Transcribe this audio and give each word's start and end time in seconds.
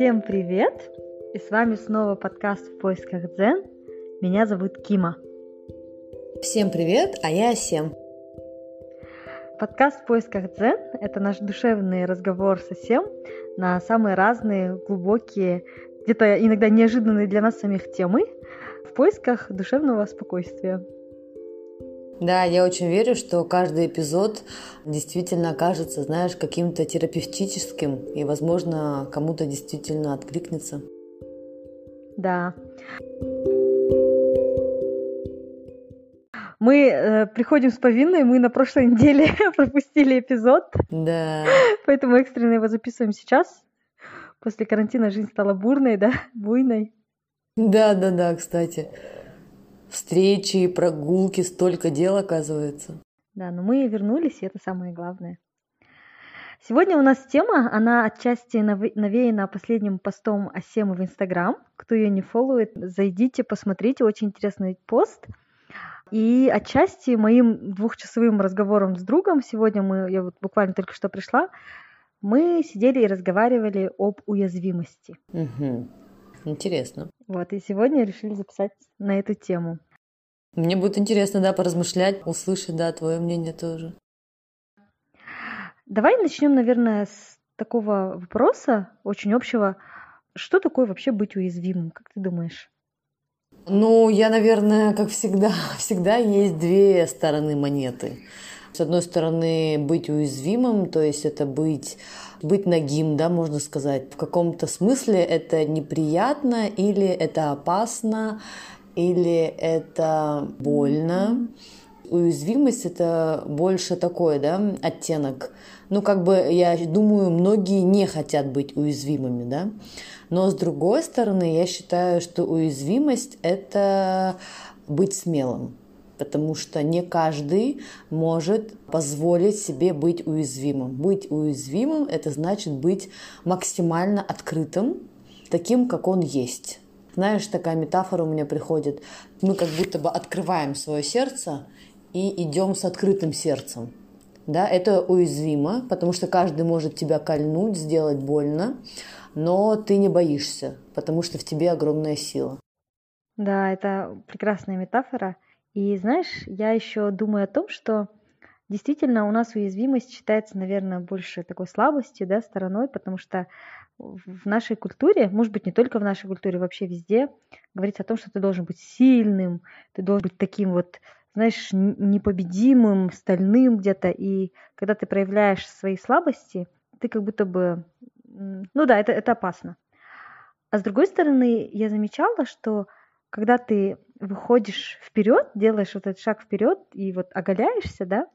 Всем 0.00 0.22
привет! 0.22 0.90
И 1.34 1.38
с 1.38 1.50
вами 1.50 1.74
снова 1.74 2.14
подкаст 2.14 2.66
«В 2.66 2.78
поисках 2.78 3.34
дзен». 3.34 3.62
Меня 4.22 4.46
зовут 4.46 4.78
Кима. 4.78 5.18
Всем 6.40 6.70
привет, 6.70 7.16
а 7.22 7.30
я 7.30 7.54
Сем. 7.54 7.94
Подкаст 9.58 10.00
«В 10.00 10.06
поисках 10.06 10.54
дзен»— 10.54 10.78
это 11.02 11.20
наш 11.20 11.36
душевный 11.40 12.06
разговор 12.06 12.60
со 12.60 12.74
Сем 12.74 13.04
на 13.58 13.78
самые 13.82 14.14
разные, 14.14 14.80
глубокие, 14.88 15.64
где-то 16.04 16.34
иногда 16.46 16.70
неожиданные 16.70 17.26
для 17.26 17.42
нас 17.42 17.60
самих 17.60 17.92
темы 17.92 18.22
в 18.86 18.94
поисках 18.94 19.52
душевного 19.52 20.06
спокойствия. 20.06 20.82
Да, 22.20 22.44
я 22.44 22.66
очень 22.66 22.90
верю, 22.90 23.14
что 23.14 23.44
каждый 23.44 23.86
эпизод 23.86 24.42
действительно 24.84 25.50
окажется, 25.50 26.02
знаешь, 26.02 26.36
каким-то 26.36 26.84
терапевтическим 26.84 27.96
и, 28.14 28.24
возможно, 28.24 29.08
кому-то 29.10 29.46
действительно 29.46 30.12
откликнется. 30.12 30.82
Да. 32.18 32.54
Мы 36.58 36.88
э, 36.90 37.26
приходим 37.26 37.70
с 37.70 37.78
повинной, 37.78 38.22
мы 38.24 38.38
на 38.38 38.50
прошлой 38.50 38.84
неделе 38.92 39.28
пропустили 39.56 40.20
эпизод. 40.20 40.64
Да. 40.90 41.46
Поэтому 41.86 42.16
экстренно 42.16 42.52
его 42.52 42.68
записываем 42.68 43.12
сейчас. 43.12 43.62
После 44.40 44.66
карантина 44.66 45.10
жизнь 45.10 45.30
стала 45.30 45.54
бурной, 45.54 45.96
да, 45.96 46.12
буйной. 46.34 46.92
Да, 47.56 47.94
да, 47.94 48.10
да, 48.10 48.34
кстати 48.34 48.90
встречи, 49.90 50.66
прогулки, 50.66 51.42
столько 51.42 51.90
дел 51.90 52.16
оказывается. 52.16 53.00
Да, 53.34 53.50
но 53.50 53.62
мы 53.62 53.86
вернулись, 53.86 54.38
и 54.40 54.46
это 54.46 54.58
самое 54.62 54.92
главное. 54.92 55.38
Сегодня 56.68 56.98
у 56.98 57.02
нас 57.02 57.24
тема, 57.24 57.70
она 57.72 58.04
отчасти 58.04 58.58
навеяна 58.58 59.48
последним 59.48 59.98
постом 59.98 60.50
Асемы 60.52 60.94
в 60.94 61.00
Инстаграм. 61.00 61.56
Кто 61.76 61.94
ее 61.94 62.10
не 62.10 62.20
фолловит, 62.20 62.72
зайдите, 62.74 63.44
посмотрите, 63.44 64.04
очень 64.04 64.28
интересный 64.28 64.78
пост. 64.86 65.26
И 66.10 66.50
отчасти 66.52 67.12
моим 67.12 67.72
двухчасовым 67.72 68.40
разговором 68.40 68.96
с 68.96 69.02
другом, 69.02 69.42
сегодня 69.42 69.82
мы, 69.82 70.10
я 70.10 70.22
вот 70.22 70.34
буквально 70.40 70.74
только 70.74 70.92
что 70.92 71.08
пришла, 71.08 71.48
мы 72.20 72.62
сидели 72.62 73.00
и 73.00 73.06
разговаривали 73.06 73.90
об 73.96 74.20
уязвимости. 74.26 75.16
Угу. 75.32 75.88
Интересно. 76.44 77.10
Вот, 77.26 77.52
и 77.52 77.60
сегодня 77.60 78.04
решили 78.04 78.34
записать 78.34 78.72
на 78.98 79.18
эту 79.18 79.34
тему. 79.34 79.78
Мне 80.54 80.76
будет 80.76 80.98
интересно, 80.98 81.40
да, 81.40 81.52
поразмышлять, 81.52 82.26
услышать, 82.26 82.76
да, 82.76 82.92
твое 82.92 83.20
мнение 83.20 83.52
тоже. 83.52 83.94
Давай 85.86 86.16
начнем, 86.16 86.54
наверное, 86.54 87.06
с 87.06 87.36
такого 87.56 88.16
вопроса, 88.16 88.90
очень 89.04 89.32
общего. 89.32 89.76
Что 90.34 90.60
такое 90.60 90.86
вообще 90.86 91.12
быть 91.12 91.36
уязвимым, 91.36 91.90
как 91.90 92.08
ты 92.14 92.20
думаешь? 92.20 92.70
Ну, 93.66 94.08
я, 94.08 94.30
наверное, 94.30 94.94
как 94.94 95.10
всегда, 95.10 95.52
всегда 95.78 96.16
есть 96.16 96.58
две 96.58 97.06
стороны 97.06 97.56
монеты. 97.56 98.18
С 98.72 98.80
одной 98.80 99.02
стороны, 99.02 99.78
быть 99.78 100.08
уязвимым, 100.08 100.90
то 100.90 101.02
есть 101.02 101.24
это 101.24 101.44
быть 101.44 101.98
быть 102.42 102.66
нагим, 102.66 103.16
да, 103.16 103.28
можно 103.28 103.58
сказать. 103.58 104.12
В 104.12 104.16
каком-то 104.16 104.66
смысле 104.66 105.22
это 105.22 105.64
неприятно 105.64 106.66
или 106.66 107.06
это 107.06 107.52
опасно, 107.52 108.40
или 108.94 109.42
это 109.42 110.48
больно. 110.58 111.48
Уязвимость 112.08 112.86
это 112.86 113.44
больше 113.46 113.96
такой, 113.96 114.38
да, 114.38 114.60
оттенок. 114.82 115.52
Ну, 115.90 116.02
как 116.02 116.24
бы, 116.24 116.36
я 116.50 116.76
думаю, 116.86 117.30
многие 117.30 117.82
не 117.82 118.06
хотят 118.06 118.46
быть 118.46 118.76
уязвимыми, 118.76 119.44
да. 119.48 119.70
Но 120.28 120.50
с 120.50 120.54
другой 120.54 121.02
стороны, 121.02 121.56
я 121.56 121.66
считаю, 121.66 122.20
что 122.20 122.44
уязвимость 122.44 123.38
это 123.42 124.36
быть 124.86 125.14
смелым 125.14 125.74
потому 126.20 126.54
что 126.54 126.82
не 126.82 127.02
каждый 127.02 127.80
может 128.10 128.78
позволить 128.80 129.58
себе 129.58 129.94
быть 129.94 130.26
уязвимым. 130.26 130.90
Быть 130.90 131.30
уязвимым– 131.30 132.04
это 132.10 132.30
значит 132.30 132.74
быть 132.74 133.08
максимально 133.46 134.20
открытым, 134.20 134.98
таким, 135.48 135.88
как 135.88 136.06
он 136.06 136.20
есть. 136.20 136.78
Знаешь, 137.14 137.46
такая 137.46 137.74
метафора 137.74 138.24
у 138.24 138.26
меня 138.26 138.44
приходит. 138.44 139.02
Мы 139.40 139.54
как 139.54 139.68
будто 139.78 139.98
бы 139.98 140.10
открываем 140.10 140.74
свое 140.74 141.02
сердце 141.02 141.66
и 142.12 142.42
идем 142.42 142.74
с 142.74 142.84
открытым 142.84 143.32
сердцем. 143.32 143.94
Да, 144.46 144.68
это 144.68 145.00
уязвимо, 145.00 145.86
потому 145.88 146.12
что 146.12 146.26
каждый 146.26 146.66
может 146.66 146.96
тебя 146.96 147.18
кольнуть, 147.18 147.78
сделать 147.78 148.18
больно, 148.18 148.76
но 149.34 149.76
ты 149.76 149.96
не 149.96 150.10
боишься, 150.10 150.76
потому 150.94 151.22
что 151.22 151.38
в 151.38 151.44
тебе 151.44 151.70
огромная 151.70 152.16
сила. 152.16 152.60
Да, 153.38 153.72
это 153.72 154.18
прекрасная 154.26 154.76
метафора. 154.76 155.36
И 155.74 155.96
знаешь, 155.96 156.42
я 156.46 156.72
еще 156.72 157.10
думаю 157.10 157.44
о 157.44 157.48
том, 157.48 157.68
что 157.68 158.08
действительно 158.68 159.28
у 159.28 159.30
нас 159.30 159.54
уязвимость 159.54 160.12
считается, 160.12 160.58
наверное, 160.58 161.00
больше 161.00 161.42
такой 161.42 161.66
слабостью, 161.66 162.26
да, 162.26 162.40
стороной, 162.40 162.88
потому 162.88 163.18
что 163.18 163.46
в 163.98 164.46
нашей 164.46 164.76
культуре, 164.76 165.28
может 165.28 165.52
быть, 165.52 165.66
не 165.66 165.72
только 165.72 165.98
в 165.98 166.04
нашей 166.04 166.26
культуре, 166.26 166.58
вообще 166.58 166.86
везде, 166.86 167.28
говорится 167.74 168.02
о 168.02 168.06
том, 168.06 168.16
что 168.16 168.30
ты 168.30 168.40
должен 168.40 168.64
быть 168.64 168.78
сильным, 168.78 169.62
ты 169.92 170.02
должен 170.02 170.22
быть 170.22 170.38
таким 170.38 170.72
вот, 170.72 171.00
знаешь, 171.34 171.68
непобедимым, 171.72 173.12
стальным 173.12 173.76
где-то. 173.76 174.10
И 174.10 174.52
когда 174.74 174.94
ты 174.94 175.06
проявляешь 175.06 175.66
свои 175.66 175.96
слабости, 175.96 176.66
ты 176.98 177.08
как 177.08 177.22
будто 177.22 177.44
бы... 177.44 177.84
Ну 178.24 178.86
да, 178.86 178.98
это, 178.98 179.12
это 179.12 179.32
опасно. 179.32 179.76
А 180.70 180.78
с 180.78 180.82
другой 180.82 181.06
стороны, 181.06 181.68
я 181.72 181.88
замечала, 181.88 182.46
что 182.46 182.86
когда 183.28 183.58
ты 183.58 183.98
выходишь 184.20 184.98
вперед, 185.02 185.48
делаешь 185.54 185.94
вот 185.94 186.06
этот 186.06 186.20
шаг 186.20 186.42
вперед 186.42 186.78
и 186.92 187.12
вот 187.12 187.28
оголяешься, 187.34 188.06
да, 188.06 188.26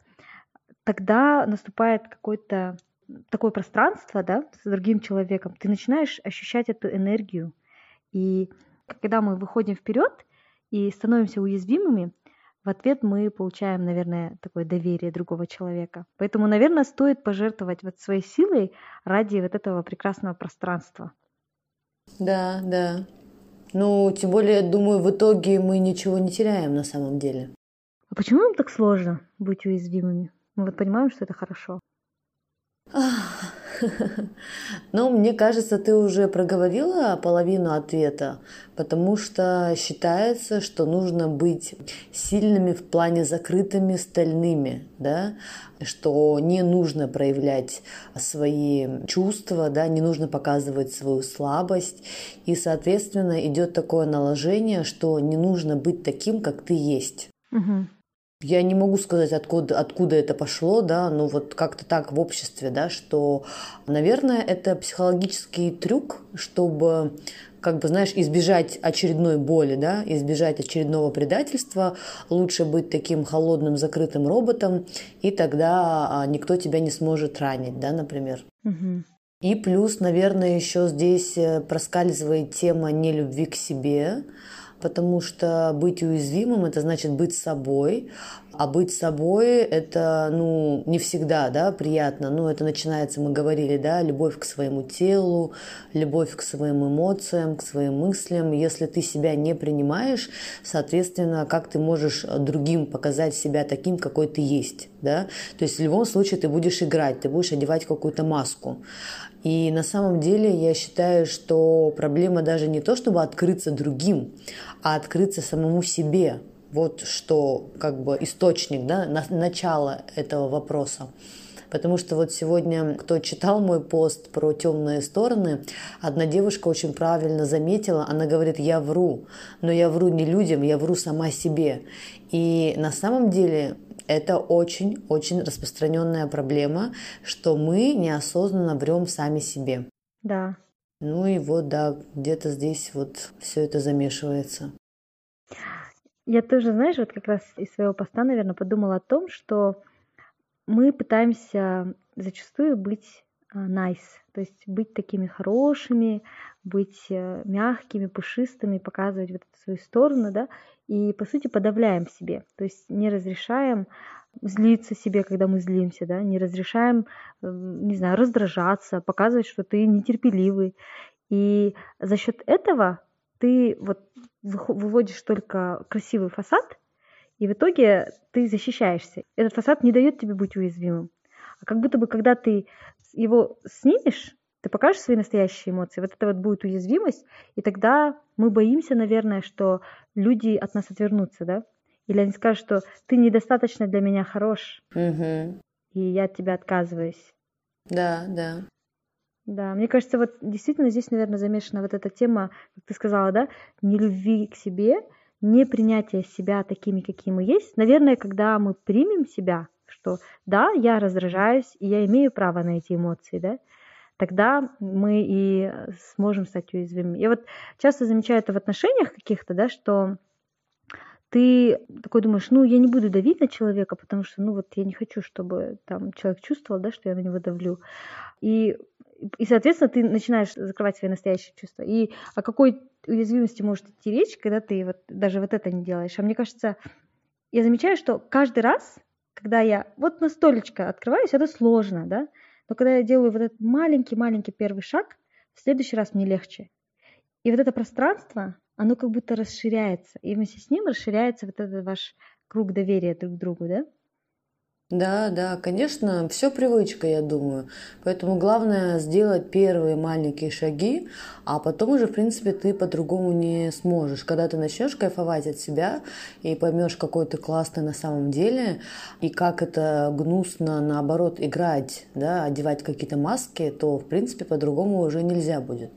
тогда 0.83 1.45
наступает 1.45 2.07
какой-то 2.07 2.77
такое 3.29 3.51
пространство, 3.51 4.23
да, 4.23 4.43
с 4.63 4.69
другим 4.69 4.99
человеком, 4.99 5.55
ты 5.59 5.69
начинаешь 5.69 6.19
ощущать 6.23 6.69
эту 6.69 6.89
энергию. 6.89 7.53
И 8.11 8.49
когда 8.87 9.21
мы 9.21 9.35
выходим 9.35 9.75
вперед 9.75 10.25
и 10.71 10.89
становимся 10.91 11.41
уязвимыми, 11.41 12.11
в 12.63 12.69
ответ 12.69 13.03
мы 13.03 13.29
получаем, 13.29 13.85
наверное, 13.85 14.37
такое 14.41 14.65
доверие 14.65 15.11
другого 15.11 15.45
человека. 15.45 16.05
Поэтому, 16.17 16.47
наверное, 16.47 16.83
стоит 16.83 17.23
пожертвовать 17.23 17.83
вот 17.83 17.99
своей 17.99 18.23
силой 18.23 18.73
ради 19.03 19.39
вот 19.39 19.53
этого 19.53 19.83
прекрасного 19.83 20.33
пространства. 20.33 21.11
Да, 22.19 22.61
да. 22.63 23.05
Ну, 23.77 24.09
тем 24.17 24.31
более, 24.31 24.61
думаю, 24.61 24.99
в 24.99 25.11
итоге 25.11 25.59
мы 25.59 25.79
ничего 25.79 26.17
не 26.17 26.31
теряем 26.31 26.75
на 26.75 26.85
самом 26.85 27.19
деле. 27.19 27.49
А 28.09 28.15
почему 28.15 28.41
нам 28.41 28.53
так 28.55 28.69
сложно 28.69 29.19
быть 29.37 29.65
уязвимыми? 29.65 30.31
Мы 30.55 30.63
вот 30.63 30.77
понимаем, 30.77 31.11
что 31.11 31.25
это 31.25 31.33
хорошо. 31.33 31.81
Ну, 34.91 35.09
мне 35.09 35.33
кажется, 35.33 35.77
ты 35.77 35.95
уже 35.95 36.27
проговорила 36.27 37.19
половину 37.21 37.73
ответа, 37.73 38.39
потому 38.75 39.17
что 39.17 39.73
считается, 39.77 40.61
что 40.61 40.85
нужно 40.85 41.27
быть 41.27 41.75
сильными 42.11 42.73
в 42.73 42.83
плане 42.83 43.25
закрытыми, 43.25 43.97
стальными, 43.97 44.87
да, 44.97 45.35
что 45.81 46.39
не 46.39 46.63
нужно 46.63 47.07
проявлять 47.07 47.81
свои 48.15 49.05
чувства, 49.05 49.69
да, 49.69 49.87
не 49.87 50.01
нужно 50.01 50.27
показывать 50.27 50.93
свою 50.93 51.21
слабость, 51.21 52.03
и, 52.45 52.55
соответственно, 52.55 53.45
идет 53.45 53.73
такое 53.73 54.05
наложение, 54.05 54.83
что 54.83 55.19
не 55.19 55.37
нужно 55.37 55.75
быть 55.75 56.03
таким, 56.03 56.41
как 56.41 56.61
ты 56.61 56.73
есть. 56.73 57.29
Угу. 57.51 57.87
Я 58.41 58.61
не 58.61 58.75
могу 58.75 58.97
сказать, 58.97 59.31
откуда, 59.31 59.79
откуда 59.79 60.17
это 60.17 60.33
пошло, 60.33 60.81
да, 60.81 61.09
но 61.09 61.27
вот 61.27 61.55
как-то 61.55 61.85
так 61.85 62.11
в 62.11 62.19
обществе, 62.19 62.69
да, 62.69 62.89
что, 62.89 63.45
наверное, 63.87 64.41
это 64.41 64.75
психологический 64.75 65.71
трюк, 65.71 66.21
чтобы 66.33 67.13
как 67.61 67.79
бы, 67.79 67.87
знаешь, 67.87 68.11
избежать 68.15 68.77
очередной 68.81 69.37
боли, 69.37 69.75
да, 69.75 70.03
избежать 70.05 70.59
очередного 70.59 71.09
предательства, 71.09 71.97
лучше 72.29 72.63
быть 72.63 72.91
таким 72.91 73.23
холодным, 73.23 73.77
закрытым 73.77 74.27
роботом, 74.27 74.85
и 75.23 75.31
тогда 75.31 76.07
а, 76.11 76.25
никто 76.27 76.57
тебя 76.57 76.79
не 76.79 76.91
сможет 76.91 77.39
ранить, 77.39 77.79
да, 77.79 77.91
например. 77.91 78.45
Угу. 78.65 79.03
И 79.41 79.55
плюс, 79.55 79.99
наверное, 79.99 80.55
еще 80.55 80.87
здесь 80.87 81.37
э, 81.37 81.59
проскальзывает 81.61 82.53
тема 82.53 82.91
нелюбви 82.91 83.45
к 83.45 83.55
себе, 83.55 84.23
потому 84.81 85.21
что 85.21 85.71
быть 85.73 86.03
уязвимым– 86.03 86.65
это 86.65 86.81
значит 86.81 87.11
быть 87.11 87.35
собой, 87.35 88.09
А 88.57 88.67
быть 88.67 88.93
собой– 88.93 89.47
это, 89.71 90.29
ну, 90.31 90.83
не 90.85 90.97
всегда, 90.97 91.49
да, 91.49 91.71
приятно. 91.71 92.29
Ну, 92.29 92.47
это 92.47 92.63
начинается, 92.63 93.19
мы 93.19 93.31
говорили, 93.31 93.77
да, 93.77 94.01
любовь 94.01 94.39
к 94.39 94.45
своему 94.45 94.83
телу, 94.83 95.51
любовь 95.93 96.35
к 96.35 96.41
своим 96.41 96.85
эмоциям, 96.85 97.57
к 97.57 97.61
своим 97.61 97.95
мыслям. 97.95 98.53
Если 98.53 98.85
ты 98.85 99.01
себя 99.01 99.35
не 99.35 99.55
принимаешь, 99.55 100.29
соответственно, 100.63 101.45
как 101.45 101.67
ты 101.67 101.79
можешь 101.79 102.23
другим 102.23 102.85
показать 102.85 103.35
себя 103.35 103.65
таким, 103.65 103.97
какой 103.97 104.27
ты 104.27 104.41
есть, 104.41 104.87
да? 105.01 105.27
То 105.57 105.65
есть 105.65 105.77
в 105.77 105.81
любом 105.81 106.05
случае 106.05 106.39
ты 106.39 106.47
будешь 106.47 106.81
играть, 106.81 107.19
ты 107.19 107.29
будешь 107.29 107.51
одевать 107.51 107.85
какую-то 107.85 108.23
маску. 108.23 108.77
И 109.45 109.69
на 109.69 109.83
самом 109.83 110.21
деле 110.21 110.49
я 110.49 110.73
считаю, 110.73 111.27
что 111.27 111.93
проблема 111.95 112.41
даже 112.41 112.67
не 112.67 112.81
то, 112.81 112.95
чтобы 112.95 113.21
открыться 113.21 113.69
другим, 113.69 114.31
а 114.81 114.95
открыться 114.95 115.43
самому 115.43 115.83
себе, 115.83 116.39
вот 116.71 117.01
что 117.01 117.69
как 117.79 118.01
бы 118.03 118.17
источник, 118.19 118.87
да, 118.87 119.05
начало 119.29 120.01
этого 120.15 120.49
вопроса. 120.49 121.09
Потому 121.69 121.97
что 121.99 122.15
вот 122.15 122.31
сегодня, 122.31 122.95
кто 122.95 123.19
читал 123.19 123.59
мой 123.59 123.81
пост 123.81 124.29
про 124.29 124.51
темные 124.51 125.03
стороны, 125.03 125.63
одна 126.01 126.25
девушка 126.25 126.67
очень 126.67 126.93
правильно 126.93 127.45
заметила, 127.45 128.07
она 128.09 128.25
говорит, 128.25 128.57
я 128.57 128.79
вру, 128.79 129.25
но 129.61 129.71
я 129.71 129.89
вру 129.89 130.07
не 130.07 130.25
людям, 130.25 130.63
я 130.63 130.79
вру 130.79 130.95
сама 130.95 131.29
себе. 131.29 131.83
И 132.31 132.73
на 132.77 132.91
самом 132.91 133.29
деле 133.29 133.75
это 134.07 134.37
очень-очень 134.37 135.41
распространенная 135.41 136.27
проблема, 136.27 136.93
что 137.23 137.57
мы 137.57 137.93
неосознанно 137.93 138.75
врем 138.75 139.07
сами 139.07 139.39
себе. 139.39 139.85
Да. 140.23 140.57
Ну 141.01 141.25
и 141.25 141.39
вот, 141.39 141.67
да, 141.67 141.95
где-то 142.15 142.49
здесь 142.51 142.91
вот 142.93 143.31
все 143.39 143.61
это 143.61 143.79
замешивается. 143.79 144.71
Я 146.25 146.41
тоже, 146.41 146.71
знаешь, 146.71 146.97
вот 146.97 147.13
как 147.13 147.27
раз 147.27 147.41
из 147.57 147.71
своего 147.73 147.93
поста, 147.93 148.23
наверное, 148.23 148.55
подумала 148.55 148.95
о 148.95 148.99
том, 148.99 149.27
что 149.29 149.83
мы 150.67 150.91
пытаемся 150.91 151.93
зачастую 152.15 152.77
быть 152.77 153.23
nice, 153.53 154.21
то 154.33 154.41
есть 154.41 154.63
быть 154.67 154.93
такими 154.93 155.27
хорошими, 155.27 156.23
быть 156.63 157.05
э, 157.09 157.41
мягкими, 157.45 158.07
пушистыми, 158.07 158.79
показывать 158.79 159.31
вот 159.31 159.41
эту 159.41 159.63
свою 159.63 159.79
сторону, 159.79 160.31
да, 160.31 160.47
и 160.87 161.13
по 161.13 161.25
сути 161.25 161.47
подавляем 161.47 162.07
себе, 162.07 162.43
то 162.55 162.63
есть 162.63 162.89
не 162.89 163.09
разрешаем 163.09 163.87
злиться 164.41 164.95
себе, 164.95 165.23
когда 165.23 165.47
мы 165.47 165.59
злимся, 165.59 166.05
да, 166.05 166.21
не 166.21 166.37
разрешаем, 166.37 167.05
не 167.41 167.95
знаю, 167.95 168.17
раздражаться, 168.17 169.01
показывать, 169.01 169.47
что 169.47 169.63
ты 169.63 169.85
нетерпеливый. 169.85 170.75
И 171.29 171.75
за 171.99 172.17
счет 172.17 172.43
этого 172.45 172.99
ты 173.39 173.77
вот 173.79 173.99
выводишь 174.41 175.21
только 175.21 175.85
красивый 175.89 176.29
фасад, 176.29 176.77
и 177.37 177.47
в 177.47 177.53
итоге 177.53 178.11
ты 178.31 178.47
защищаешься. 178.47 179.23
Этот 179.35 179.53
фасад 179.53 179.83
не 179.83 179.91
дает 179.91 180.19
тебе 180.19 180.33
быть 180.33 180.55
уязвимым. 180.55 181.09
А 181.61 181.65
как 181.65 181.79
будто 181.79 181.97
бы, 181.97 182.07
когда 182.07 182.35
ты 182.35 182.67
его 183.21 183.57
снимешь, 183.65 184.35
ты 184.61 184.69
покажешь 184.69 185.01
свои 185.01 185.15
настоящие 185.17 185.73
эмоции, 185.73 186.01
вот 186.01 186.11
это 186.13 186.27
вот 186.27 186.37
будет 186.37 186.63
уязвимость, 186.63 187.25
и 187.55 187.61
тогда 187.61 188.19
мы 188.37 188.49
боимся, 188.49 188.95
наверное, 188.95 189.41
что 189.41 189.81
люди 190.15 190.55
от 190.55 190.73
нас 190.73 190.89
отвернутся, 190.89 191.45
да? 191.45 191.63
Или 192.07 192.19
они 192.19 192.31
скажут, 192.31 192.65
что 192.65 192.81
ты 193.05 193.17
недостаточно 193.17 193.87
для 193.87 193.99
меня 193.99 194.23
хорош, 194.23 194.81
угу. 194.93 195.59
и 195.93 195.99
я 195.99 196.25
от 196.25 196.35
тебя 196.35 196.53
отказываюсь. 196.53 197.33
Да, 197.89 198.25
да. 198.27 198.65
Да, 199.45 199.75
мне 199.75 199.87
кажется, 199.87 200.17
вот 200.17 200.31
действительно 200.41 200.89
здесь, 200.89 201.11
наверное, 201.11 201.37
замешана 201.37 201.81
вот 201.81 201.93
эта 201.93 202.09
тема, 202.09 202.49
как 202.73 202.85
ты 202.85 202.93
сказала, 202.95 203.31
да, 203.31 203.47
не 203.81 203.97
любви 203.99 204.47
к 204.47 204.55
себе, 204.55 204.95
не 205.41 205.65
принятия 205.65 206.23
себя 206.23 206.63
такими, 206.63 207.01
какие 207.01 207.33
мы 207.33 207.43
есть. 207.43 207.77
Наверное, 207.77 208.15
когда 208.15 208.57
мы 208.57 208.73
примем 208.73 209.27
себя, 209.27 209.67
что 209.87 210.17
да, 210.45 210.71
я 210.71 210.99
раздражаюсь, 210.99 211.75
и 211.79 211.87
я 211.87 212.05
имею 212.05 212.31
право 212.31 212.63
на 212.63 212.77
эти 212.77 212.93
эмоции, 212.93 213.39
да, 213.39 213.59
тогда 214.17 214.69
мы 214.79 215.23
и 215.27 215.71
сможем 216.13 216.45
стать 216.45 216.73
уязвимыми. 216.73 217.19
Я 217.19 217.29
вот 217.29 217.45
часто 217.77 218.05
замечаю 218.05 218.39
это 218.39 218.53
в 218.53 218.57
отношениях 218.57 219.13
каких-то, 219.13 219.53
да, 219.53 219.69
что 219.69 220.17
ты 221.29 221.79
такой 222.01 222.21
думаешь, 222.21 222.49
ну, 222.49 222.63
я 222.63 222.77
не 222.77 222.87
буду 222.87 223.09
давить 223.09 223.41
на 223.41 223.47
человека, 223.47 223.95
потому 223.95 224.23
что, 224.23 224.41
ну, 224.41 224.53
вот 224.53 224.67
я 224.75 224.85
не 224.85 224.93
хочу, 224.93 225.21
чтобы 225.21 225.79
там 225.85 226.13
человек 226.13 226.41
чувствовал, 226.41 226.79
да, 226.79 226.91
что 226.91 227.09
я 227.09 227.15
на 227.15 227.19
него 227.19 227.39
давлю. 227.39 227.81
И 228.41 228.77
и, 229.37 229.45
соответственно, 229.45 229.89
ты 229.89 230.03
начинаешь 230.03 230.53
закрывать 230.53 230.97
свои 230.97 231.09
настоящие 231.09 231.53
чувства. 231.55 231.83
И 231.83 232.11
о 232.35 232.41
какой 232.41 232.81
уязвимости 233.07 233.61
может 233.61 233.89
идти 233.89 234.11
речь, 234.11 234.37
когда 234.37 234.59
ты 234.59 234.85
вот 234.85 234.97
даже 235.07 235.39
вот 235.39 235.53
это 235.53 235.71
не 235.71 235.83
делаешь? 235.83 236.17
А 236.17 236.21
мне 236.21 236.35
кажется, 236.35 236.75
я 237.51 237.63
замечаю, 237.63 237.95
что 237.95 238.19
каждый 238.19 238.59
раз, 238.59 238.97
когда 239.35 239.61
я 239.61 239.85
вот 239.97 240.21
на 240.21 240.29
столечко 240.29 240.89
открываюсь, 240.89 241.33
это 241.33 241.45
сложно, 241.45 242.07
да? 242.07 242.27
Но 242.67 242.75
когда 242.75 242.97
я 242.97 243.03
делаю 243.03 243.31
вот 243.31 243.41
этот 243.41 243.59
маленький-маленький 243.59 244.51
первый 244.51 244.81
шаг, 244.81 245.17
в 245.53 245.61
следующий 245.61 245.95
раз 245.95 246.13
мне 246.13 246.25
легче. 246.25 246.71
И 247.43 247.51
вот 247.51 247.59
это 247.59 247.71
пространство, 247.71 248.55
оно 248.75 248.95
как 248.95 249.11
будто 249.11 249.35
расширяется. 249.35 250.17
И 250.21 250.33
вместе 250.33 250.59
с 250.59 250.71
ним 250.71 250.87
расширяется 250.87 251.45
вот 251.45 251.59
этот 251.59 251.85
ваш 251.85 252.15
круг 252.47 252.73
доверия 252.73 253.13
друг 253.13 253.33
к 253.33 253.37
другу, 253.37 253.67
да? 253.67 253.85
Да, 254.91 255.29
да, 255.29 255.57
конечно, 255.57 256.29
все 256.29 256.51
привычка, 256.51 257.07
я 257.07 257.23
думаю. 257.23 257.69
Поэтому 258.03 258.35
главное 258.35 258.99
сделать 258.99 259.49
первые 259.49 259.95
маленькие 259.95 260.51
шаги, 260.51 261.07
а 261.43 261.57
потом 261.57 261.93
уже, 261.93 262.05
в 262.05 262.13
принципе, 262.13 262.51
ты 262.51 262.71
по-другому 262.71 263.31
не 263.31 263.71
сможешь. 263.71 264.23
Когда 264.23 264.47
ты 264.47 264.57
начнешь 264.57 264.95
кайфовать 264.95 265.47
от 265.47 265.57
себя 265.57 266.01
и 266.43 266.53
поймешь, 266.53 266.97
какой 266.97 267.25
ты 267.25 267.37
классный 267.37 267.81
на 267.81 267.93
самом 267.93 268.29
деле, 268.29 268.79
и 269.21 269.29
как 269.29 269.63
это 269.63 270.13
гнусно, 270.15 270.79
наоборот, 270.81 271.37
играть, 271.39 272.05
да, 272.13 272.43
одевать 272.43 272.83
какие-то 272.83 273.17
маски, 273.17 273.71
то, 273.71 273.97
в 273.97 274.05
принципе, 274.05 274.45
по-другому 274.45 274.99
уже 274.99 275.23
нельзя 275.23 275.61
будет. 275.61 275.89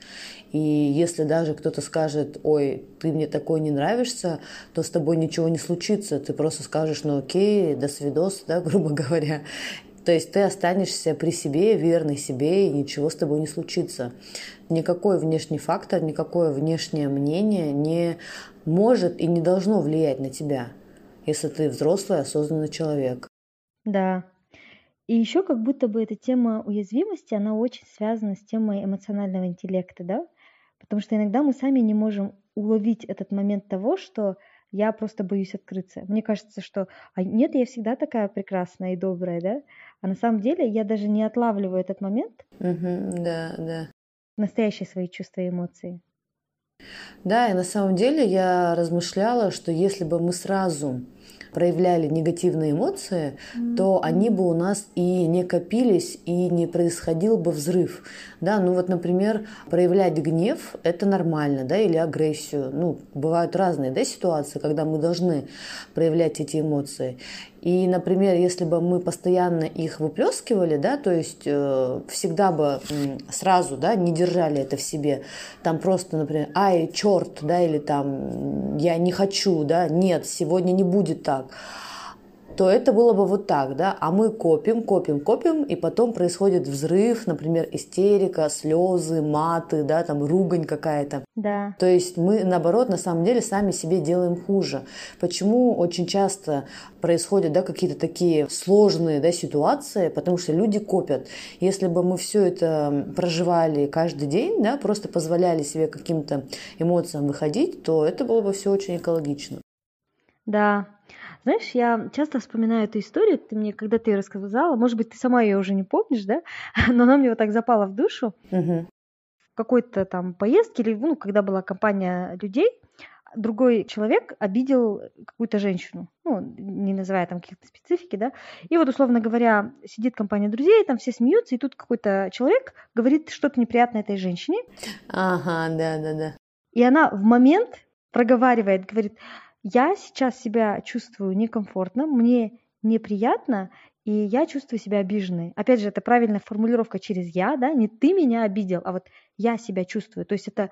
И 0.52 0.58
если 0.58 1.24
даже 1.24 1.52
кто-то 1.54 1.82
скажет, 1.82 2.38
ой, 2.42 2.84
ты 3.00 3.12
мне 3.12 3.26
такой 3.26 3.60
не 3.60 3.70
нравишься, 3.70 4.40
то 4.72 4.82
с 4.82 4.88
тобой 4.88 5.16
ничего 5.16 5.48
не 5.48 5.58
случится. 5.58 6.18
Ты 6.18 6.32
просто 6.32 6.62
скажешь, 6.62 7.04
ну 7.04 7.18
окей, 7.18 7.74
до 7.74 7.88
свидос, 7.88 8.44
да, 8.46 8.60
грубо 8.60 8.77
говоря. 8.78 9.42
То 10.04 10.12
есть 10.12 10.32
ты 10.32 10.40
останешься 10.40 11.14
при 11.14 11.30
себе, 11.30 11.76
верный 11.76 12.16
себе, 12.16 12.66
и 12.66 12.70
ничего 12.70 13.10
с 13.10 13.14
тобой 13.14 13.40
не 13.40 13.46
случится. 13.46 14.12
Никакой 14.70 15.18
внешний 15.18 15.58
фактор, 15.58 16.02
никакое 16.02 16.50
внешнее 16.50 17.08
мнение 17.08 17.72
не 17.72 18.16
может 18.64 19.20
и 19.20 19.26
не 19.26 19.42
должно 19.42 19.82
влиять 19.82 20.18
на 20.18 20.30
тебя, 20.30 20.68
если 21.26 21.48
ты 21.48 21.68
взрослый, 21.68 22.20
осознанный 22.20 22.68
человек. 22.68 23.28
Да. 23.84 24.24
И 25.08 25.14
еще 25.14 25.42
как 25.42 25.62
будто 25.62 25.88
бы 25.88 26.02
эта 26.02 26.14
тема 26.14 26.62
уязвимости, 26.62 27.34
она 27.34 27.54
очень 27.54 27.86
связана 27.96 28.34
с 28.34 28.44
темой 28.44 28.84
эмоционального 28.84 29.46
интеллекта, 29.46 30.04
да? 30.04 30.26
Потому 30.78 31.00
что 31.00 31.16
иногда 31.16 31.42
мы 31.42 31.52
сами 31.52 31.80
не 31.80 31.94
можем 31.94 32.34
уловить 32.54 33.04
этот 33.04 33.30
момент 33.30 33.68
того, 33.68 33.96
что 33.96 34.36
я 34.70 34.92
просто 34.92 35.24
боюсь 35.24 35.54
открыться. 35.54 36.04
Мне 36.08 36.22
кажется, 36.22 36.60
что 36.60 36.88
а 37.14 37.22
нет, 37.22 37.54
я 37.54 37.64
всегда 37.64 37.96
такая 37.96 38.28
прекрасная 38.28 38.92
и 38.92 38.96
добрая, 38.96 39.40
да? 39.40 39.62
А 40.00 40.06
на 40.06 40.14
самом 40.14 40.40
деле 40.40 40.68
я 40.68 40.84
даже 40.84 41.08
не 41.08 41.24
отлавливаю 41.24 41.80
этот 41.80 42.00
момент. 42.00 42.44
Угу, 42.60 43.22
да, 43.24 43.54
да. 43.58 43.88
Настоящие 44.36 44.86
свои 44.86 45.08
чувства 45.08 45.40
и 45.40 45.48
эмоции. 45.48 46.00
Да, 47.24 47.48
и 47.48 47.54
на 47.54 47.64
самом 47.64 47.96
деле 47.96 48.24
я 48.24 48.74
размышляла, 48.74 49.50
что 49.50 49.72
если 49.72 50.04
бы 50.04 50.20
мы 50.20 50.32
сразу 50.32 51.00
проявляли 51.52 52.06
негативные 52.08 52.72
эмоции, 52.72 53.36
mm-hmm. 53.56 53.76
то 53.76 54.00
они 54.02 54.30
бы 54.30 54.48
у 54.48 54.54
нас 54.54 54.86
и 54.94 55.26
не 55.26 55.44
копились, 55.44 56.18
и 56.24 56.48
не 56.48 56.66
происходил 56.66 57.36
бы 57.36 57.50
взрыв. 57.50 58.02
Да, 58.40 58.60
ну 58.60 58.74
вот, 58.74 58.88
например, 58.88 59.46
проявлять 59.68 60.16
гнев– 60.18 60.76
это 60.82 61.06
нормально, 61.06 61.64
да, 61.64 61.76
или 61.76 61.96
агрессию. 61.96 62.70
Ну, 62.72 62.98
бывают 63.14 63.56
разные, 63.56 63.90
да, 63.90 64.04
ситуации, 64.04 64.58
когда 64.58 64.84
мы 64.84 64.98
должны 64.98 65.48
проявлять 65.94 66.40
эти 66.40 66.60
эмоции. 66.60 67.18
И, 67.60 67.88
например, 67.88 68.36
если 68.36 68.64
бы 68.64 68.80
мы 68.80 69.00
постоянно 69.00 69.64
их 69.64 69.98
выплескивали, 69.98 70.76
да, 70.76 70.96
то 70.96 71.10
есть 71.10 71.42
э, 71.44 72.00
всегда 72.08 72.52
бы 72.52 72.80
э, 72.88 73.18
сразу, 73.30 73.76
да, 73.76 73.96
не 73.96 74.12
держали 74.12 74.60
это 74.60 74.76
в 74.76 74.80
себе, 74.80 75.22
там 75.64 75.78
просто, 75.78 76.16
например, 76.16 76.48
ай, 76.54 76.88
черт, 76.92 77.38
да, 77.42 77.60
или 77.60 77.78
там 77.78 78.76
я 78.76 78.96
не 78.96 79.10
хочу, 79.10 79.64
да, 79.64 79.88
нет, 79.88 80.26
сегодня 80.26 80.70
не 80.70 80.84
будет 80.84 81.24
так 81.24 81.37
то 82.58 82.68
это 82.68 82.92
было 82.92 83.12
бы 83.12 83.24
вот 83.24 83.46
так, 83.46 83.76
да, 83.76 83.96
а 84.00 84.10
мы 84.10 84.30
копим, 84.30 84.82
копим, 84.82 85.20
копим, 85.20 85.62
и 85.62 85.76
потом 85.76 86.12
происходит 86.12 86.66
взрыв, 86.66 87.28
например, 87.28 87.68
истерика, 87.70 88.48
слезы, 88.48 89.22
маты, 89.22 89.84
да, 89.84 90.02
там 90.02 90.24
ругань 90.24 90.64
какая-то. 90.64 91.24
Да. 91.36 91.76
То 91.78 91.86
есть 91.86 92.16
мы, 92.16 92.42
наоборот, 92.42 92.88
на 92.88 92.96
самом 92.96 93.24
деле 93.24 93.42
сами 93.42 93.70
себе 93.70 94.00
делаем 94.00 94.34
хуже. 94.34 94.82
Почему 95.20 95.76
очень 95.76 96.08
часто 96.08 96.64
происходят, 97.00 97.52
да, 97.52 97.62
какие-то 97.62 97.96
такие 97.96 98.48
сложные, 98.50 99.20
да, 99.20 99.30
ситуации, 99.30 100.08
потому 100.08 100.36
что 100.36 100.52
люди 100.52 100.80
копят. 100.80 101.28
Если 101.60 101.86
бы 101.86 102.02
мы 102.02 102.16
все 102.16 102.42
это 102.42 103.12
проживали 103.14 103.86
каждый 103.86 104.26
день, 104.26 104.60
да, 104.64 104.78
просто 104.78 105.08
позволяли 105.08 105.62
себе 105.62 105.86
каким-то 105.86 106.42
эмоциям 106.80 107.28
выходить, 107.28 107.84
то 107.84 108.04
это 108.04 108.24
было 108.24 108.40
бы 108.40 108.52
все 108.52 108.72
очень 108.72 108.96
экологично. 108.96 109.58
Да, 110.44 110.88
Знаешь, 111.44 111.70
я 111.72 112.08
часто 112.12 112.40
вспоминаю 112.40 112.84
эту 112.84 112.98
историю, 112.98 113.38
ты 113.38 113.56
мне, 113.56 113.72
когда 113.72 113.98
ты 113.98 114.10
ее 114.10 114.18
рассказала, 114.18 114.76
может 114.76 114.96
быть, 114.96 115.10
ты 115.10 115.16
сама 115.16 115.42
ее 115.42 115.58
уже 115.58 115.74
не 115.74 115.84
помнишь, 115.84 116.24
да, 116.24 116.42
но 116.88 117.04
она 117.04 117.16
мне 117.16 117.30
вот 117.30 117.38
так 117.38 117.52
запала 117.52 117.86
в 117.86 117.94
душу. 117.94 118.34
Мгм. 118.50 118.88
В 119.52 119.54
какой-то 119.54 120.04
там 120.04 120.34
поездке 120.34 120.82
или, 120.82 120.94
ну, 120.94 121.16
когда 121.16 121.42
была 121.42 121.62
компания 121.62 122.38
людей, 122.40 122.70
другой 123.34 123.84
человек 123.84 124.34
обидел 124.38 125.02
какую-то 125.26 125.58
женщину, 125.58 126.08
ну, 126.24 126.40
не 126.40 126.94
называя 126.94 127.26
там 127.26 127.40
каких-то 127.40 127.66
специфики, 127.66 128.16
да, 128.16 128.32
и 128.68 128.76
вот, 128.76 128.88
условно 128.88 129.20
говоря, 129.20 129.72
сидит 129.84 130.14
компания 130.14 130.48
друзей, 130.48 130.84
там 130.84 130.98
все 130.98 131.12
смеются, 131.12 131.54
и 131.54 131.58
тут 131.58 131.74
какой-то 131.74 132.30
человек 132.32 132.74
говорит 132.94 133.30
что-то 133.30 133.60
неприятное 133.60 134.02
этой 134.02 134.16
женщине, 134.16 134.58
Ага, 135.08 135.74
да, 135.76 135.98
да, 135.98 136.14
да. 136.14 136.36
и 136.72 136.82
она 136.82 137.10
в 137.10 137.22
момент 137.22 137.84
проговаривает, 138.12 138.86
говорит, 138.86 139.18
я 139.72 139.94
сейчас 139.96 140.40
себя 140.40 140.80
чувствую 140.80 141.36
некомфортно, 141.36 142.06
мне 142.06 142.60
неприятно, 142.82 143.70
и 144.04 144.12
я 144.12 144.46
чувствую 144.46 144.78
себя 144.78 144.98
обиженной. 144.98 145.52
Опять 145.56 145.80
же, 145.80 145.88
это 145.88 146.00
правильная 146.00 146.40
формулировка 146.44 146.98
через 146.98 147.34
«я», 147.34 147.56
да, 147.56 147.72
не 147.72 147.88
ты 147.88 148.12
меня 148.12 148.42
обидел, 148.44 148.80
а 148.84 148.92
вот 148.92 149.08
я 149.36 149.58
себя 149.58 149.84
чувствую. 149.84 150.24
То 150.26 150.34
есть 150.34 150.48
это 150.48 150.70